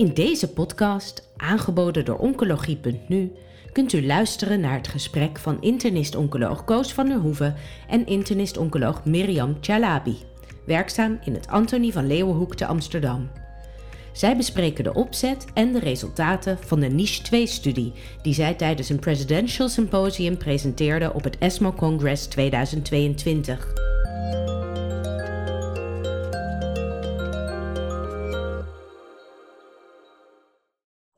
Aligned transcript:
In 0.00 0.14
deze 0.14 0.52
podcast, 0.52 1.28
aangeboden 1.36 2.04
door 2.04 2.18
Oncologie.nu, 2.18 3.32
kunt 3.72 3.92
u 3.92 4.06
luisteren 4.06 4.60
naar 4.60 4.76
het 4.76 4.88
gesprek 4.88 5.38
van 5.38 5.62
internist-oncoloog 5.62 6.64
Koos 6.64 6.92
van 6.92 7.08
der 7.08 7.18
Hoeven 7.18 7.54
en 7.88 8.06
internist-oncoloog 8.06 9.04
Mirjam 9.04 9.56
Chalabi, 9.60 10.16
werkzaam 10.66 11.18
in 11.24 11.34
het 11.34 11.48
Antonie 11.48 11.92
van 11.92 12.06
Leeuwenhoek 12.06 12.54
te 12.54 12.66
Amsterdam. 12.66 13.30
Zij 14.12 14.36
bespreken 14.36 14.84
de 14.84 14.94
opzet 14.94 15.44
en 15.54 15.72
de 15.72 15.78
resultaten 15.78 16.58
van 16.58 16.80
de 16.80 16.88
Niche 16.88 17.22
2-studie 17.22 17.92
die 18.22 18.34
zij 18.34 18.54
tijdens 18.54 18.88
een 18.88 18.98
Presidential 18.98 19.68
Symposium 19.68 20.36
presenteerde 20.36 21.12
op 21.12 21.24
het 21.24 21.38
ESMO 21.38 21.72
Congress 21.72 22.26
2022. 22.26 23.89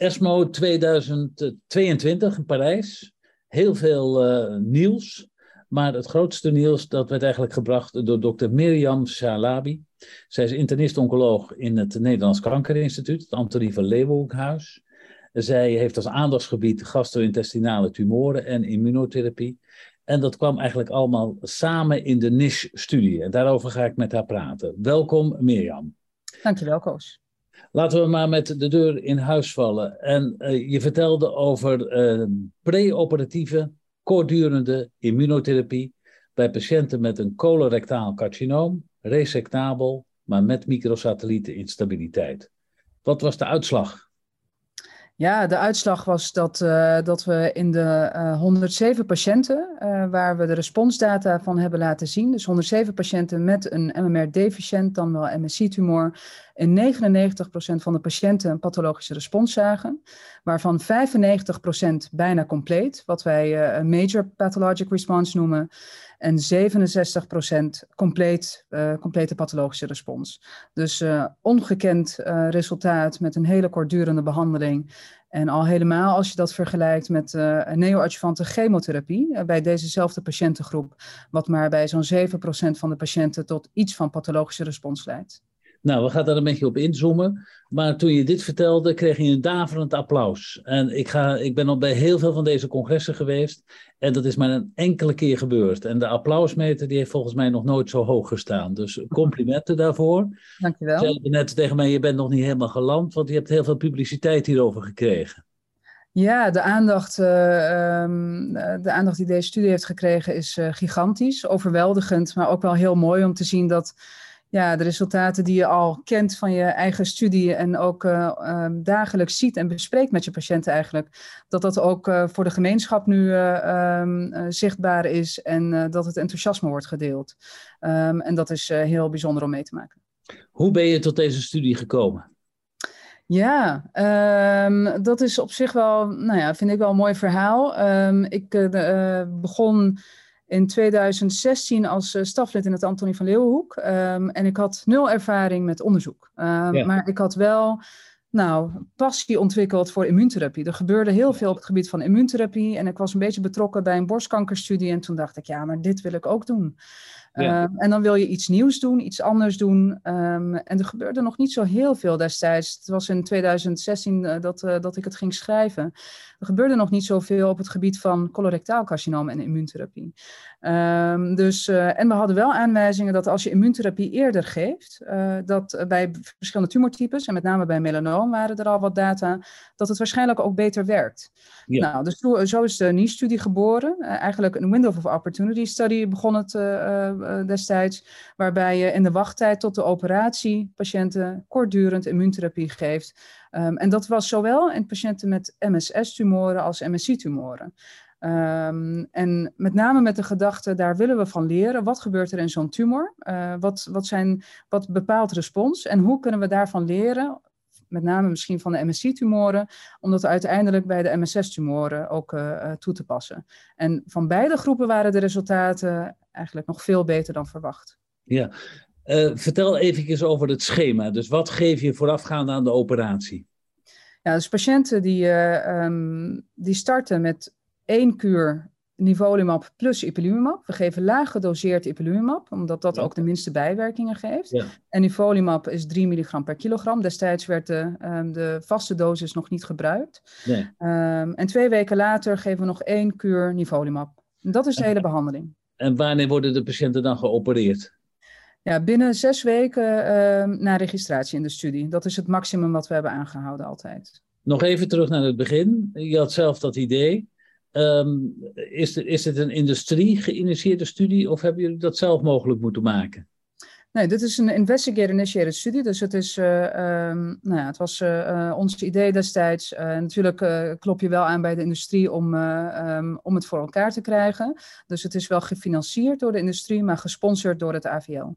ESMO 0.02 0.50
2022 0.50 2.36
in 2.36 2.44
Parijs. 2.44 3.12
Heel 3.48 3.74
veel 3.74 4.26
uh, 4.26 4.56
nieuws. 4.56 5.28
Maar 5.68 5.94
het 5.94 6.06
grootste 6.06 6.50
nieuws 6.50 6.88
dat 6.88 7.10
werd 7.10 7.22
eigenlijk 7.22 7.52
gebracht 7.52 8.06
door 8.06 8.20
dokter 8.20 8.50
Mirjam 8.50 9.06
Salabi. 9.06 9.82
Zij 10.28 10.44
is 10.44 10.52
internist-oncoloog 10.52 11.54
in 11.54 11.76
het 11.76 11.98
Nederlands 11.98 12.40
Kankerinstituut, 12.40 13.20
het 13.20 13.30
Antonie 13.30 13.74
van 13.74 13.84
Leeuwenhoekhuis. 13.84 14.82
Zij 15.32 15.70
heeft 15.70 15.96
als 15.96 16.06
aandachtsgebied 16.06 16.84
gastro-intestinale 16.84 17.90
tumoren 17.90 18.44
en 18.44 18.64
immunotherapie. 18.64 19.58
En 20.04 20.20
dat 20.20 20.36
kwam 20.36 20.58
eigenlijk 20.58 20.88
allemaal 20.88 21.36
samen 21.40 22.04
in 22.04 22.18
de 22.18 22.30
NISH-studie. 22.30 23.22
En 23.22 23.30
daarover 23.30 23.70
ga 23.70 23.84
ik 23.84 23.96
met 23.96 24.12
haar 24.12 24.26
praten. 24.26 24.74
Welkom 24.78 25.36
Mirjam. 25.40 25.96
Dankjewel 26.42 26.78
Koos. 26.78 27.21
Laten 27.70 28.00
we 28.00 28.06
maar 28.06 28.28
met 28.28 28.58
de 28.58 28.68
deur 28.68 29.04
in 29.04 29.18
huis 29.18 29.52
vallen. 29.52 30.00
En 30.00 30.34
uh, 30.38 30.70
je 30.70 30.80
vertelde 30.80 31.34
over 31.34 31.92
uh, 32.20 32.26
preoperatieve, 32.62 33.70
kortdurende 34.02 34.90
immunotherapie 34.98 35.94
bij 36.34 36.50
patiënten 36.50 37.00
met 37.00 37.18
een 37.18 37.34
colorectaal 37.34 38.14
carcinoom, 38.14 38.84
resectabel, 39.00 40.06
maar 40.22 40.44
met 40.44 40.66
microsatellieteninstabiliteit. 40.66 42.50
Wat 43.02 43.20
was 43.20 43.36
de 43.36 43.44
uitslag? 43.44 44.10
Ja, 45.14 45.46
de 45.46 45.58
uitslag 45.58 46.04
was 46.04 46.32
dat, 46.32 46.60
uh, 46.60 47.02
dat 47.02 47.24
we 47.24 47.50
in 47.52 47.70
de 47.70 48.12
uh, 48.16 48.38
107 48.38 49.06
patiënten, 49.06 49.76
waar 50.10 50.36
we 50.36 50.46
de 50.46 50.52
responsdata 50.52 51.40
van 51.40 51.58
hebben 51.58 51.78
laten 51.78 52.06
zien, 52.06 52.30
dus 52.30 52.44
107 52.44 52.94
patiënten 52.94 53.44
met 53.44 53.72
een 53.72 53.94
MMR-deficiënt, 53.98 54.94
dan 54.94 55.12
wel 55.12 55.38
MSI-tumor, 55.38 56.20
in 56.54 56.94
99% 56.94 57.82
van 57.82 57.92
de 57.92 58.00
patiënten 58.00 58.50
een 58.50 58.58
pathologische 58.58 59.14
respons 59.14 59.52
zagen, 59.52 60.02
waarvan 60.42 60.80
95% 60.80 60.86
bijna 62.12 62.44
compleet, 62.44 63.02
wat 63.06 63.22
wij 63.22 63.76
een 63.78 63.88
major 63.88 64.26
pathologic 64.26 64.90
response 64.90 65.36
noemen, 65.36 65.68
en 66.22 66.38
67% 66.38 67.88
compleet, 67.94 68.66
uh, 68.70 68.94
complete 68.94 69.34
pathologische 69.34 69.86
respons. 69.86 70.42
Dus 70.72 71.00
uh, 71.00 71.24
ongekend 71.40 72.16
resultaat 72.50 73.20
met 73.20 73.34
een 73.34 73.46
hele 73.46 73.68
kortdurende 73.68 74.22
behandeling. 74.22 74.94
En 75.28 75.48
al 75.48 75.66
helemaal 75.66 76.16
als 76.16 76.30
je 76.30 76.36
dat 76.36 76.54
vergelijkt 76.54 77.08
met 77.08 77.32
neoadjuvante 77.74 78.44
chemotherapie 78.44 79.44
bij 79.44 79.60
dezezelfde 79.60 80.20
patiëntengroep, 80.20 81.02
wat 81.30 81.48
maar 81.48 81.70
bij 81.70 81.88
zo'n 81.88 82.28
7% 82.28 82.78
van 82.78 82.90
de 82.90 82.96
patiënten 82.96 83.46
tot 83.46 83.68
iets 83.72 83.96
van 83.96 84.10
pathologische 84.10 84.64
respons 84.64 85.04
leidt. 85.04 85.42
Nou, 85.82 86.04
we 86.04 86.10
gaan 86.10 86.24
daar 86.24 86.36
een 86.36 86.44
beetje 86.44 86.66
op 86.66 86.76
inzoomen. 86.76 87.46
Maar 87.68 87.96
toen 87.96 88.12
je 88.12 88.24
dit 88.24 88.42
vertelde, 88.42 88.94
kreeg 88.94 89.16
je 89.16 89.24
een 89.24 89.40
daverend 89.40 89.94
applaus. 89.94 90.60
En 90.62 90.98
ik, 90.98 91.08
ga, 91.08 91.36
ik 91.36 91.54
ben 91.54 91.68
al 91.68 91.78
bij 91.78 91.92
heel 91.92 92.18
veel 92.18 92.32
van 92.32 92.44
deze 92.44 92.68
congressen 92.68 93.14
geweest. 93.14 93.64
En 93.98 94.12
dat 94.12 94.24
is 94.24 94.36
maar 94.36 94.50
een 94.50 94.72
enkele 94.74 95.14
keer 95.14 95.38
gebeurd. 95.38 95.84
En 95.84 95.98
de 95.98 96.06
applausmeter 96.06 96.88
die 96.88 96.98
heeft 96.98 97.10
volgens 97.10 97.34
mij 97.34 97.48
nog 97.48 97.64
nooit 97.64 97.90
zo 97.90 98.04
hoog 98.04 98.28
gestaan. 98.28 98.74
Dus 98.74 99.04
complimenten 99.08 99.76
daarvoor. 99.76 100.28
Dankjewel. 100.58 101.02
Je 101.02 101.06
zei 101.06 101.28
net 101.30 101.56
tegen 101.56 101.76
mij, 101.76 101.90
je 101.90 101.98
bent 101.98 102.16
nog 102.16 102.30
niet 102.30 102.42
helemaal 102.42 102.68
geland. 102.68 103.14
Want 103.14 103.28
je 103.28 103.34
hebt 103.34 103.48
heel 103.48 103.64
veel 103.64 103.76
publiciteit 103.76 104.46
hierover 104.46 104.82
gekregen. 104.82 105.44
Ja, 106.12 106.50
de 106.50 106.60
aandacht, 106.60 107.18
uh, 107.18 108.02
um, 108.02 108.52
de 108.82 108.92
aandacht 108.92 109.16
die 109.16 109.26
deze 109.26 109.48
studie 109.48 109.70
heeft 109.70 109.84
gekregen 109.84 110.34
is 110.34 110.56
uh, 110.56 110.68
gigantisch. 110.70 111.48
Overweldigend, 111.48 112.34
maar 112.34 112.48
ook 112.48 112.62
wel 112.62 112.74
heel 112.74 112.94
mooi 112.94 113.24
om 113.24 113.34
te 113.34 113.44
zien 113.44 113.66
dat 113.66 113.94
ja, 114.52 114.76
de 114.76 114.84
resultaten 114.84 115.44
die 115.44 115.54
je 115.54 115.66
al 115.66 116.00
kent 116.04 116.36
van 116.36 116.52
je 116.52 116.64
eigen 116.64 117.06
studie 117.06 117.54
en 117.54 117.76
ook 117.76 118.04
uh, 118.04 118.64
um, 118.64 118.82
dagelijks 118.82 119.38
ziet 119.38 119.56
en 119.56 119.68
bespreekt 119.68 120.12
met 120.12 120.24
je 120.24 120.30
patiënten 120.30 120.72
eigenlijk, 120.72 121.08
dat 121.48 121.62
dat 121.62 121.78
ook 121.78 122.08
uh, 122.08 122.28
voor 122.28 122.44
de 122.44 122.50
gemeenschap 122.50 123.06
nu 123.06 123.24
uh, 123.24 124.00
um, 124.00 124.52
zichtbaar 124.52 125.04
is 125.04 125.42
en 125.42 125.90
dat 125.90 126.04
het 126.04 126.16
enthousiasme 126.16 126.68
wordt 126.68 126.86
gedeeld. 126.86 127.34
Um, 127.80 128.20
en 128.20 128.34
dat 128.34 128.50
is 128.50 128.68
heel 128.68 129.08
bijzonder 129.08 129.42
om 129.42 129.50
mee 129.50 129.62
te 129.62 129.74
maken. 129.74 130.00
Hoe 130.50 130.70
ben 130.70 130.84
je 130.84 130.98
tot 130.98 131.16
deze 131.16 131.42
studie 131.42 131.76
gekomen? 131.76 132.30
Ja, 133.26 133.84
um, 134.66 135.02
dat 135.02 135.20
is 135.20 135.38
op 135.38 135.52
zich 135.52 135.72
wel, 135.72 136.06
nou 136.06 136.38
ja, 136.38 136.54
vind 136.54 136.70
ik 136.70 136.78
wel 136.78 136.90
een 136.90 136.96
mooi 136.96 137.14
verhaal. 137.14 137.78
Ik 138.24 138.48
begon 139.40 139.98
in 140.52 140.66
2016 140.66 141.86
als 141.86 142.14
uh, 142.14 142.22
staflid 142.22 142.66
in 142.66 142.72
het 142.72 142.82
Antonie 142.82 143.16
van 143.16 143.26
Leeuwenhoek. 143.26 143.76
Um, 143.76 144.30
en 144.30 144.46
ik 144.46 144.56
had 144.56 144.82
nul 144.84 145.10
ervaring 145.10 145.64
met 145.64 145.82
onderzoek. 145.82 146.30
Um, 146.36 146.74
ja. 146.74 146.86
Maar 146.86 147.08
ik 147.08 147.18
had 147.18 147.34
wel 147.34 147.82
nou, 148.30 148.70
passie 148.96 149.40
ontwikkeld 149.40 149.90
voor 149.90 150.06
immuuntherapie. 150.06 150.64
Er 150.64 150.74
gebeurde 150.74 151.10
heel 151.10 151.32
veel 151.32 151.50
op 151.50 151.56
het 151.56 151.64
gebied 151.64 151.88
van 151.88 152.02
immuuntherapie. 152.02 152.76
En 152.76 152.86
ik 152.86 152.98
was 152.98 153.12
een 153.12 153.20
beetje 153.20 153.40
betrokken 153.40 153.82
bij 153.82 153.96
een 153.96 154.06
borstkankerstudie. 154.06 154.90
En 154.90 155.00
toen 155.00 155.16
dacht 155.16 155.36
ik, 155.36 155.46
ja, 155.46 155.64
maar 155.64 155.80
dit 155.80 156.00
wil 156.00 156.12
ik 156.12 156.26
ook 156.26 156.46
doen. 156.46 156.76
Ja. 157.32 157.62
Um, 157.62 157.78
en 157.78 157.90
dan 157.90 158.02
wil 158.02 158.14
je 158.14 158.26
iets 158.26 158.48
nieuws 158.48 158.78
doen, 158.78 159.00
iets 159.00 159.20
anders 159.20 159.56
doen. 159.56 159.98
Um, 160.02 160.54
en 160.54 160.78
er 160.78 160.84
gebeurde 160.84 161.22
nog 161.22 161.38
niet 161.38 161.52
zo 161.52 161.62
heel 161.62 161.94
veel 161.94 162.16
destijds. 162.16 162.76
Het 162.78 162.88
was 162.88 163.08
in 163.08 163.24
2016 163.24 164.24
uh, 164.24 164.40
dat, 164.40 164.62
uh, 164.62 164.80
dat 164.80 164.96
ik 164.96 165.04
het 165.04 165.16
ging 165.16 165.34
schrijven. 165.34 165.82
Er 166.38 166.46
gebeurde 166.46 166.74
nog 166.74 166.90
niet 166.90 167.04
zoveel 167.04 167.48
op 167.48 167.58
het 167.58 167.68
gebied 167.68 167.98
van 168.00 168.30
colorectaal 168.30 168.84
carcinoom 168.84 169.28
en 169.28 169.40
immuuntherapie. 169.40 170.14
Um, 170.60 171.34
dus, 171.34 171.68
uh, 171.68 171.98
en 171.98 172.08
we 172.08 172.14
hadden 172.14 172.36
wel 172.36 172.52
aanwijzingen 172.52 173.12
dat 173.12 173.26
als 173.26 173.42
je 173.42 173.50
immuuntherapie 173.50 174.10
eerder 174.10 174.44
geeft, 174.44 175.04
dat 175.44 175.84
bij 175.88 176.10
verschillende 176.38 176.72
tumortypes, 176.72 177.26
en 177.26 177.34
met 177.34 177.42
name 177.42 177.66
bij 177.66 177.80
melanoom 177.80 178.30
waren 178.30 178.56
er 178.56 178.68
al 178.68 178.80
wat 178.80 178.94
data, 178.94 179.38
dat 179.76 179.88
het 179.88 179.98
waarschijnlijk 179.98 180.40
ook 180.40 180.54
beter 180.54 180.84
werkt. 180.84 181.30
Ja. 181.66 181.92
Nou, 181.92 182.04
dus 182.04 182.18
zo, 182.18 182.44
zo 182.44 182.62
is 182.62 182.76
de 182.76 182.92
NICE-studie 182.92 183.38
geboren. 183.38 183.96
eigenlijk 184.00 184.56
een 184.56 184.70
Window 184.70 184.96
of 184.96 185.06
Opportunity 185.06 185.64
study 185.64 186.08
begon 186.08 186.34
het 186.34 186.54
destijds, 187.46 188.06
waarbij 188.36 188.78
je 188.78 188.92
in 188.92 189.02
de 189.02 189.10
wachttijd 189.10 189.60
tot 189.60 189.74
de 189.74 189.84
operatie 189.84 190.72
patiënten 190.76 191.44
kortdurend 191.48 192.06
immuuntherapie 192.06 192.70
geeft. 192.70 193.20
Um, 193.50 193.76
en 193.76 193.88
dat 193.88 194.06
was 194.06 194.28
zowel 194.28 194.70
in 194.72 194.86
patiënten 194.86 195.28
met 195.28 195.56
MSS-tumoren 195.58 196.62
als 196.62 196.80
MSI-tumoren. 196.80 197.74
Um, 198.20 199.08
en 199.10 199.52
met 199.56 199.74
name 199.74 200.00
met 200.00 200.16
de 200.16 200.22
gedachte, 200.22 200.74
daar 200.74 200.96
willen 200.96 201.16
we 201.16 201.26
van 201.26 201.46
leren. 201.46 201.84
Wat 201.84 202.00
gebeurt 202.00 202.32
er 202.32 202.38
in 202.38 202.48
zo'n 202.48 202.68
tumor? 202.68 203.14
Uh, 203.18 203.54
wat, 203.60 203.88
wat, 203.90 204.06
zijn, 204.06 204.42
wat 204.68 204.88
bepaalt 204.88 205.32
respons? 205.32 205.86
En 205.86 205.98
hoe 205.98 206.20
kunnen 206.20 206.40
we 206.40 206.46
daarvan 206.46 206.84
leren 206.84 207.40
met 207.92 208.02
name 208.02 208.28
misschien 208.28 208.60
van 208.60 208.72
de 208.72 208.84
MSC-tumoren, 208.84 209.66
om 210.00 210.10
dat 210.10 210.24
uiteindelijk 210.24 210.86
bij 210.86 211.02
de 211.02 211.16
MSS-tumoren 211.16 212.08
ook 212.08 212.32
uh, 212.32 212.72
toe 212.72 212.94
te 212.94 213.04
passen. 213.04 213.46
En 213.76 214.02
van 214.06 214.28
beide 214.28 214.56
groepen 214.56 214.86
waren 214.86 215.12
de 215.12 215.18
resultaten 215.18 216.16
eigenlijk 216.30 216.66
nog 216.66 216.82
veel 216.82 217.04
beter 217.04 217.34
dan 217.34 217.46
verwacht. 217.46 217.98
Ja, 218.22 218.50
uh, 219.04 219.30
vertel 219.34 219.78
even 219.78 220.28
over 220.28 220.48
het 220.48 220.62
schema. 220.62 221.10
Dus 221.10 221.28
wat 221.28 221.50
geef 221.50 221.80
je 221.80 221.94
voorafgaand 221.94 222.48
aan 222.48 222.64
de 222.64 222.72
operatie? 222.72 223.46
Ja, 224.22 224.34
dus 224.34 224.48
patiënten 224.48 225.02
die, 225.02 225.24
uh, 225.24 225.84
um, 225.84 226.48
die 226.54 226.74
starten 226.74 227.20
met 227.20 227.54
één 227.84 228.16
kuur 228.16 228.71
nivolumab 229.02 229.70
plus 229.76 230.04
ipilimumab. 230.04 230.66
We 230.66 230.72
geven 230.72 231.04
laag 231.04 231.30
gedoseerd 231.30 231.86
ipilimumab, 231.86 232.52
omdat 232.52 232.82
dat 232.82 232.96
ja. 232.96 233.02
ook 233.02 233.14
de 233.14 233.22
minste 233.22 233.50
bijwerkingen 233.50 234.16
geeft. 234.16 234.50
Ja. 234.50 234.64
En 234.88 235.00
nivolumab 235.00 235.68
is 235.68 235.86
3 235.86 236.06
milligram 236.06 236.44
per 236.44 236.56
kilogram. 236.56 237.02
Destijds 237.02 237.46
werd 237.46 237.66
de, 237.66 237.94
um, 238.02 238.32
de 238.32 238.60
vaste 238.64 238.94
dosis 238.94 239.32
nog 239.32 239.50
niet 239.50 239.64
gebruikt. 239.64 240.42
Nee. 240.44 240.60
Um, 240.60 241.34
en 241.34 241.46
twee 241.46 241.68
weken 241.68 241.96
later 241.96 242.38
geven 242.38 242.60
we 242.60 242.66
nog 242.66 242.82
één 242.82 243.16
kuur 243.16 243.54
nivolumab. 243.54 244.22
En 244.40 244.50
dat 244.50 244.66
is 244.66 244.76
de 244.76 244.84
hele 244.84 245.00
behandeling. 245.00 245.54
En 245.76 245.96
wanneer 245.96 246.28
worden 246.28 246.52
de 246.52 246.62
patiënten 246.62 247.02
dan 247.02 247.18
geopereerd? 247.18 247.92
Ja, 248.62 248.80
binnen 248.80 249.14
zes 249.14 249.42
weken 249.42 249.82
uh, 249.82 250.58
na 250.58 250.76
registratie 250.76 251.36
in 251.36 251.42
de 251.42 251.48
studie. 251.48 251.88
Dat 251.88 252.04
is 252.04 252.16
het 252.16 252.26
maximum 252.26 252.72
wat 252.72 252.88
we 252.88 252.94
hebben 252.94 253.12
aangehouden 253.12 253.66
altijd. 253.66 254.22
Nog 254.42 254.62
even 254.62 254.88
terug 254.88 255.08
naar 255.08 255.22
het 255.22 255.36
begin. 255.36 255.90
Je 255.92 256.18
had 256.18 256.32
zelf 256.32 256.58
dat 256.58 256.76
idee. 256.76 257.28
Um, 257.72 258.34
is, 258.54 258.94
het, 258.94 259.06
is 259.06 259.24
een 259.24 259.50
industrie 259.50 260.22
geïnitieerde 260.22 260.84
studie 260.84 261.30
of 261.30 261.40
hebben 261.40 261.62
jullie 261.62 261.78
dat 261.78 261.96
zelf 261.96 262.22
mogelijk 262.22 262.60
moeten 262.60 262.82
maken? 262.82 263.26
Nee, 263.92 264.08
dit 264.08 264.22
is 264.22 264.38
een 264.38 264.48
investigator-initiated 264.48 265.54
studie. 265.54 265.82
Dus 265.82 266.00
het, 266.00 266.14
is, 266.14 266.36
uh, 266.36 266.44
nou 266.44 267.38
ja, 267.42 267.66
het 267.66 267.76
was 267.76 268.00
uh, 268.00 268.54
ons 268.56 268.82
idee 268.82 269.12
destijds. 269.12 269.70
natuurlijk 269.76 270.36
klop 270.78 271.00
je 271.00 271.08
wel 271.08 271.22
aan 271.22 271.40
bij 271.40 271.54
de 271.54 271.62
industrie 271.62 272.12
om, 272.12 272.34
um, 272.34 273.18
om 273.22 273.34
het 273.34 273.46
voor 273.46 273.58
elkaar 273.58 273.90
te 273.90 274.00
krijgen. 274.00 274.60
Dus 274.86 275.02
het 275.02 275.14
is 275.14 275.26
wel 275.26 275.40
gefinancierd 275.40 276.20
door 276.20 276.32
de 276.32 276.38
industrie, 276.38 276.82
maar 276.82 276.98
gesponsord 276.98 277.58
door 277.58 277.72
het 277.72 277.86
AVL. 277.86 278.28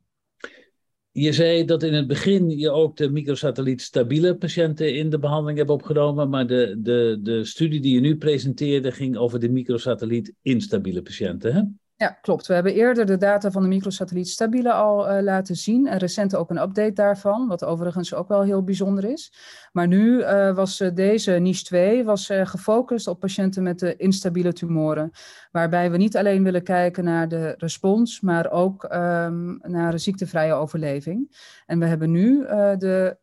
Je 1.18 1.34
zei 1.34 1.66
dat 1.66 1.84
in 1.84 1.94
het 1.94 2.08
begin 2.08 2.50
je 2.50 2.72
ook 2.72 2.98
de 2.98 3.10
microsatelliet 3.10 3.82
stabiele 3.82 4.36
patiënten 4.36 4.96
in 4.96 5.10
de 5.10 5.20
behandeling 5.20 5.58
hebt 5.58 5.70
opgenomen, 5.70 6.30
maar 6.30 6.48
de, 6.48 6.76
de, 6.80 7.20
de 7.22 7.46
studie 7.46 7.82
die 7.82 7.94
je 7.94 8.00
nu 8.00 8.18
presenteerde 8.18 8.92
ging 8.92 9.18
over 9.18 9.40
de 9.40 9.50
microsatelliet 9.50 10.34
instabiele 10.42 11.02
patiënten. 11.02 11.54
Hè? 11.54 11.62
Ja, 11.98 12.18
klopt. 12.22 12.48
We 12.48 12.54
hebben 12.54 12.74
eerder 12.74 13.06
de 13.06 13.18
data 13.18 13.52
van 13.52 13.62
de 13.62 13.68
microsatelliet 13.68 14.28
Stabiele 14.28 14.74
al 14.74 15.12
uh, 15.12 15.22
laten 15.24 15.56
zien. 15.56 15.88
En 15.88 15.98
recent 15.98 16.36
ook 16.36 16.50
een 16.50 16.62
update 16.62 16.94
daarvan, 16.94 17.48
wat 17.48 17.64
overigens 17.64 18.14
ook 18.14 18.28
wel 18.28 18.44
heel 18.44 18.64
bijzonder 18.64 19.04
is. 19.04 19.34
Maar 19.72 19.88
nu 19.88 20.20
uh, 20.20 20.56
was 20.56 20.82
uh, 20.82 20.90
deze 20.94 21.32
niche 21.32 21.64
2 21.64 22.04
was, 22.04 22.30
gefocust 22.44 23.08
op 23.08 23.20
patiënten 23.20 23.64
met 23.64 23.82
instabiele 23.82 24.54
tumoren. 24.54 25.12
Waarbij 25.52 25.92
we 25.92 25.98
niet 25.98 26.18
alleen 26.18 26.44
willen 26.44 26.64
kijken 26.64 27.04
naar 27.04 27.28
de 27.28 27.56
respons, 27.58 28.22
maar 28.22 28.52
ook 28.52 28.84
um, 28.84 29.60
naar 29.62 29.92
de 29.92 29.98
ziektevrije 29.98 30.54
overleving. 30.54 31.38
En 31.66 31.80
we 31.80 31.86
hebben 31.86 32.12
nu 32.12 32.46
de 32.78 33.18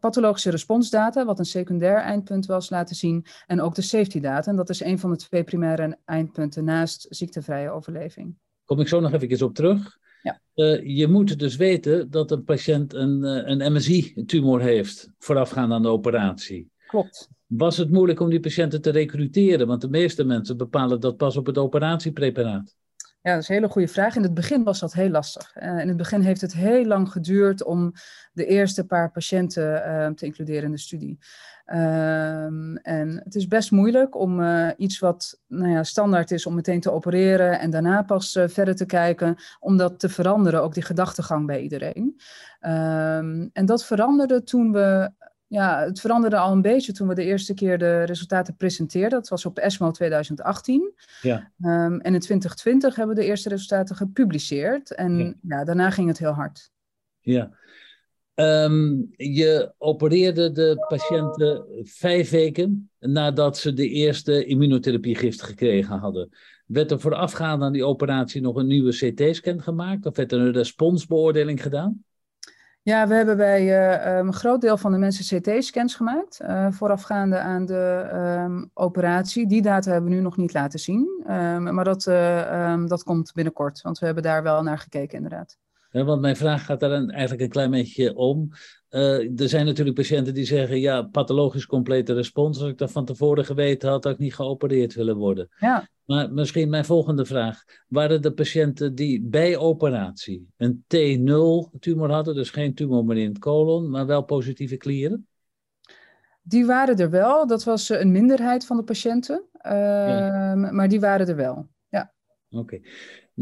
pathologische 0.00 0.50
responsdata, 0.50 1.24
wat 1.24 1.38
een 1.38 1.44
secundair 1.44 1.96
eindpunt 1.96 2.46
was, 2.46 2.70
laten 2.70 2.96
zien. 2.96 3.24
En 3.46 3.60
ook 3.60 3.74
de 3.74 3.82
safety 3.82 4.20
data. 4.20 4.50
En 4.50 4.56
dat 4.56 4.70
is 4.70 4.80
een 4.80 4.98
van 4.98 5.10
de 5.10 5.16
twee 5.16 5.44
primaire 5.44 5.98
eindpunten 6.04 6.64
naast 6.64 7.06
ziektevrije 7.10 7.70
overleving. 7.70 8.36
Kom 8.64 8.80
ik 8.80 8.88
zo 8.88 9.00
nog 9.00 9.12
even 9.12 9.46
op 9.46 9.54
terug. 9.54 9.98
Ja. 10.22 10.40
Uh, 10.54 10.96
je 10.96 11.08
moet 11.08 11.38
dus 11.38 11.56
weten 11.56 12.10
dat 12.10 12.30
een 12.30 12.44
patiënt 12.44 12.94
een, 12.94 13.20
uh, 13.22 13.42
een 13.44 13.72
MSI-tumor 13.72 14.60
heeft 14.60 15.10
voorafgaand 15.18 15.72
aan 15.72 15.82
de 15.82 15.88
operatie. 15.88 16.70
Klopt. 16.86 17.28
Was 17.46 17.76
het 17.76 17.90
moeilijk 17.90 18.20
om 18.20 18.30
die 18.30 18.40
patiënten 18.40 18.82
te 18.82 18.90
recruteren? 18.90 19.66
Want 19.66 19.80
de 19.80 19.88
meeste 19.88 20.24
mensen 20.24 20.56
bepalen 20.56 21.00
dat 21.00 21.16
pas 21.16 21.36
op 21.36 21.46
het 21.46 21.58
operatiepreparaat. 21.58 22.76
Ja, 23.22 23.32
dat 23.32 23.42
is 23.42 23.48
een 23.48 23.54
hele 23.54 23.68
goede 23.68 23.88
vraag. 23.88 24.16
In 24.16 24.22
het 24.22 24.34
begin 24.34 24.62
was 24.62 24.80
dat 24.80 24.92
heel 24.92 25.08
lastig. 25.10 25.56
Uh, 25.56 25.78
in 25.78 25.88
het 25.88 25.96
begin 25.96 26.20
heeft 26.20 26.40
het 26.40 26.52
heel 26.54 26.84
lang 26.84 27.12
geduurd 27.12 27.64
om 27.64 27.92
de 28.32 28.46
eerste 28.46 28.86
paar 28.86 29.10
patiënten 29.10 29.82
uh, 29.86 30.06
te 30.06 30.26
includeren 30.26 30.62
in 30.62 30.70
de 30.70 30.78
studie. 30.78 31.18
Um, 31.66 32.76
en 32.76 33.20
het 33.24 33.34
is 33.34 33.48
best 33.48 33.70
moeilijk 33.70 34.16
om 34.16 34.40
uh, 34.40 34.68
iets 34.76 34.98
wat 34.98 35.40
nou 35.46 35.70
ja, 35.70 35.82
standaard 35.82 36.30
is 36.30 36.46
om 36.46 36.54
meteen 36.54 36.80
te 36.80 36.92
opereren 36.92 37.60
en 37.60 37.70
daarna 37.70 38.02
pas 38.02 38.38
verder 38.46 38.76
te 38.76 38.86
kijken, 38.86 39.36
om 39.60 39.76
dat 39.76 39.98
te 39.98 40.08
veranderen, 40.08 40.62
ook 40.62 40.74
die 40.74 40.82
gedachtegang 40.82 41.46
bij 41.46 41.60
iedereen. 41.60 42.20
Um, 42.60 43.50
en 43.52 43.66
dat 43.66 43.84
veranderde 43.84 44.42
toen 44.42 44.72
we 44.72 45.10
ja, 45.52 45.84
het 45.84 46.00
veranderde 46.00 46.36
al 46.36 46.52
een 46.52 46.62
beetje 46.62 46.92
toen 46.92 47.08
we 47.08 47.14
de 47.14 47.24
eerste 47.24 47.54
keer 47.54 47.78
de 47.78 48.02
resultaten 48.02 48.56
presenteerden. 48.56 49.10
Dat 49.18 49.28
was 49.28 49.46
op 49.46 49.58
ESMO 49.58 49.90
2018. 49.90 50.92
Ja. 51.22 51.52
Um, 51.60 52.00
en 52.00 52.14
in 52.14 52.20
2020 52.20 52.96
hebben 52.96 53.14
we 53.14 53.20
de 53.20 53.26
eerste 53.26 53.48
resultaten 53.48 53.96
gepubliceerd. 53.96 54.94
En 54.94 55.38
ja, 55.42 55.64
daarna 55.64 55.90
ging 55.90 56.08
het 56.08 56.18
heel 56.18 56.32
hard. 56.32 56.70
Ja. 57.20 57.50
Um, 58.34 59.10
je 59.16 59.72
opereerde 59.78 60.52
de 60.52 60.84
patiënten 60.88 61.64
vijf 61.82 62.30
weken 62.30 62.90
nadat 62.98 63.58
ze 63.58 63.72
de 63.72 63.88
eerste 63.88 64.44
immunotherapiegift 64.44 65.42
gekregen 65.42 65.98
hadden. 65.98 66.28
Werd 66.66 66.90
er 66.90 67.00
voorafgaand 67.00 67.62
aan 67.62 67.72
die 67.72 67.84
operatie 67.84 68.40
nog 68.40 68.56
een 68.56 68.66
nieuwe 68.66 68.92
CT-scan 68.92 69.62
gemaakt? 69.62 70.06
Of 70.06 70.16
werd 70.16 70.32
er 70.32 70.40
een 70.40 70.52
responsbeoordeling 70.52 71.62
gedaan? 71.62 72.04
Ja, 72.84 73.06
we 73.06 73.14
hebben 73.14 73.36
bij 73.36 73.62
uh, 73.62 74.18
een 74.18 74.32
groot 74.32 74.60
deel 74.60 74.76
van 74.76 74.92
de 74.92 74.98
mensen 74.98 75.40
CT-scans 75.40 75.94
gemaakt, 75.94 76.40
uh, 76.42 76.66
voorafgaande 76.70 77.38
aan 77.38 77.66
de 77.66 78.10
um, 78.44 78.70
operatie. 78.74 79.46
Die 79.46 79.62
data 79.62 79.90
hebben 79.90 80.10
we 80.10 80.16
nu 80.16 80.22
nog 80.22 80.36
niet 80.36 80.52
laten 80.52 80.78
zien, 80.78 81.24
um, 81.30 81.74
maar 81.74 81.84
dat, 81.84 82.06
um, 82.06 82.88
dat 82.88 83.02
komt 83.02 83.32
binnenkort, 83.34 83.82
want 83.82 83.98
we 83.98 84.04
hebben 84.06 84.24
daar 84.24 84.42
wel 84.42 84.62
naar 84.62 84.78
gekeken 84.78 85.16
inderdaad. 85.16 85.58
Want 85.92 86.20
mijn 86.20 86.36
vraag 86.36 86.64
gaat 86.64 86.80
daar 86.80 87.06
eigenlijk 87.06 87.42
een 87.42 87.48
klein 87.48 87.70
beetje 87.70 88.14
om. 88.14 88.48
Uh, 88.90 89.40
er 89.40 89.48
zijn 89.48 89.66
natuurlijk 89.66 89.96
patiënten 89.96 90.34
die 90.34 90.44
zeggen, 90.44 90.80
ja, 90.80 91.02
pathologisch 91.02 91.66
complete 91.66 92.12
respons. 92.12 92.60
Als 92.60 92.70
ik 92.70 92.78
dat 92.78 92.92
van 92.92 93.04
tevoren 93.04 93.44
geweten 93.44 93.88
had, 93.88 94.04
had 94.04 94.12
ik 94.12 94.18
niet 94.18 94.34
geopereerd 94.34 94.94
willen 94.94 95.16
worden. 95.16 95.48
Ja. 95.58 95.88
Maar 96.04 96.32
misschien 96.32 96.68
mijn 96.68 96.84
volgende 96.84 97.24
vraag. 97.24 97.62
Waren 97.88 98.22
de 98.22 98.32
patiënten 98.32 98.94
die 98.94 99.22
bij 99.22 99.56
operatie 99.56 100.48
een 100.56 100.84
T0 100.86 101.78
tumor 101.78 102.10
hadden, 102.10 102.34
dus 102.34 102.50
geen 102.50 102.74
tumor 102.74 103.04
meer 103.04 103.16
in 103.16 103.28
het 103.28 103.38
colon, 103.38 103.90
maar 103.90 104.06
wel 104.06 104.22
positieve 104.22 104.76
klieren? 104.76 105.26
Die 106.42 106.66
waren 106.66 106.96
er 106.96 107.10
wel. 107.10 107.46
Dat 107.46 107.64
was 107.64 107.88
een 107.88 108.12
minderheid 108.12 108.66
van 108.66 108.76
de 108.76 108.82
patiënten. 108.82 109.44
Uh, 109.66 109.72
ja. 109.72 110.54
Maar 110.54 110.88
die 110.88 111.00
waren 111.00 111.28
er 111.28 111.36
wel. 111.36 111.68
Ja. 111.88 112.12
Oké. 112.50 112.60
Okay. 112.60 112.82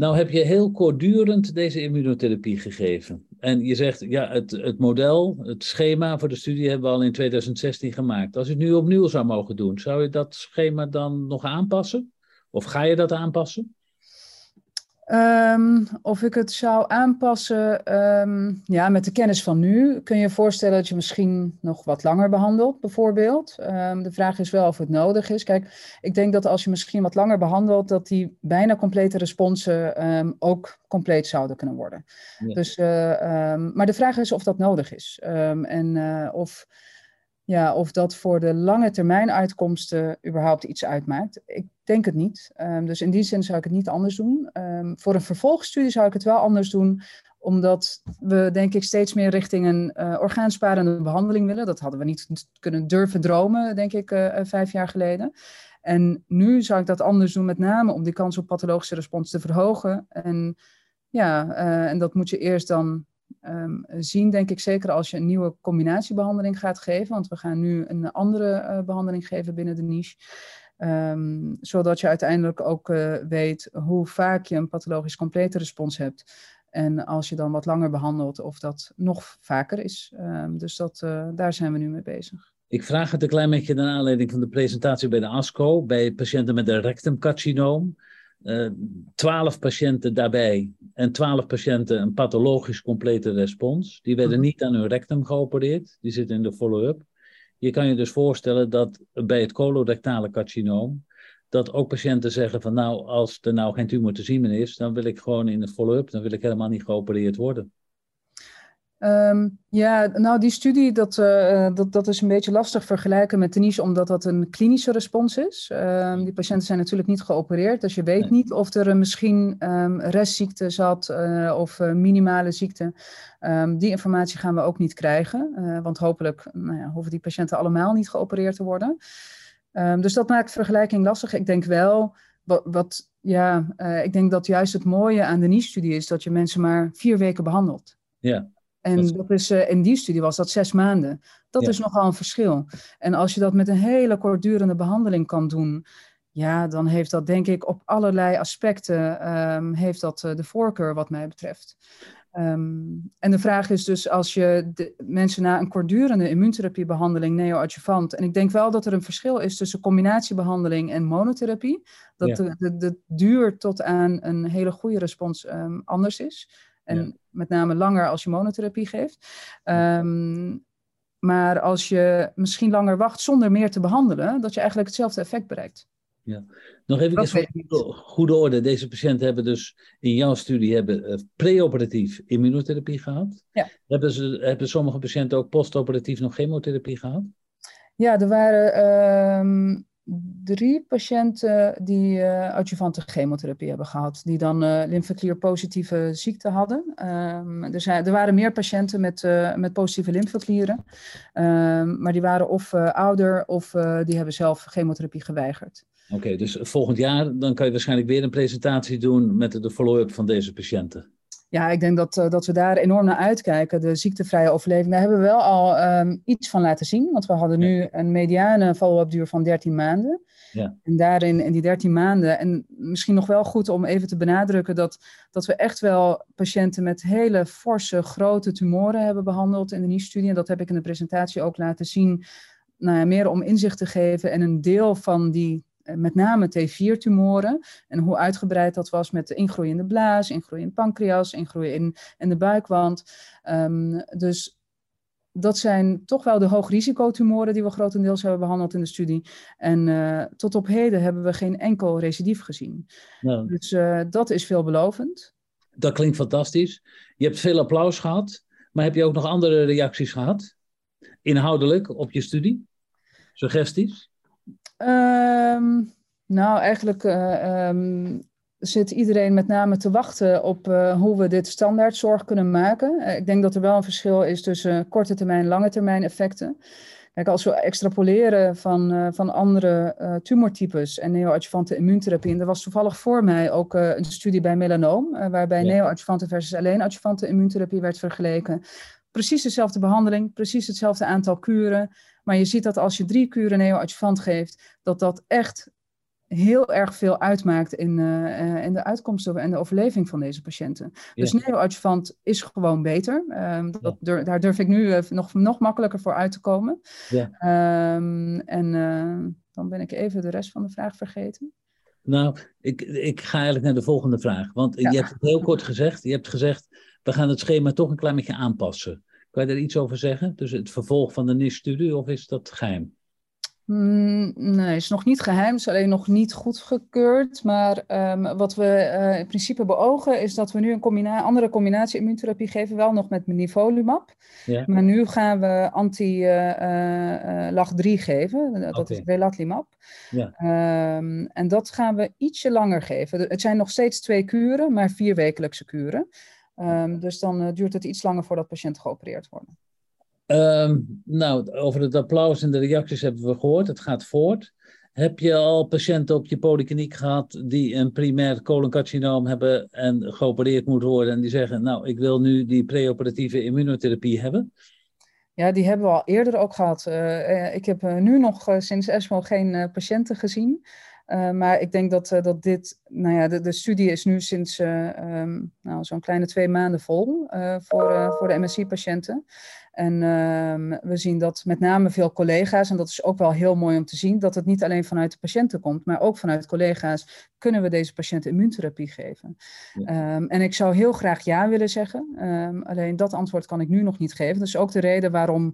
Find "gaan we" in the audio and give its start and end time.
124.39-124.61, 335.05-335.69, 341.69-342.11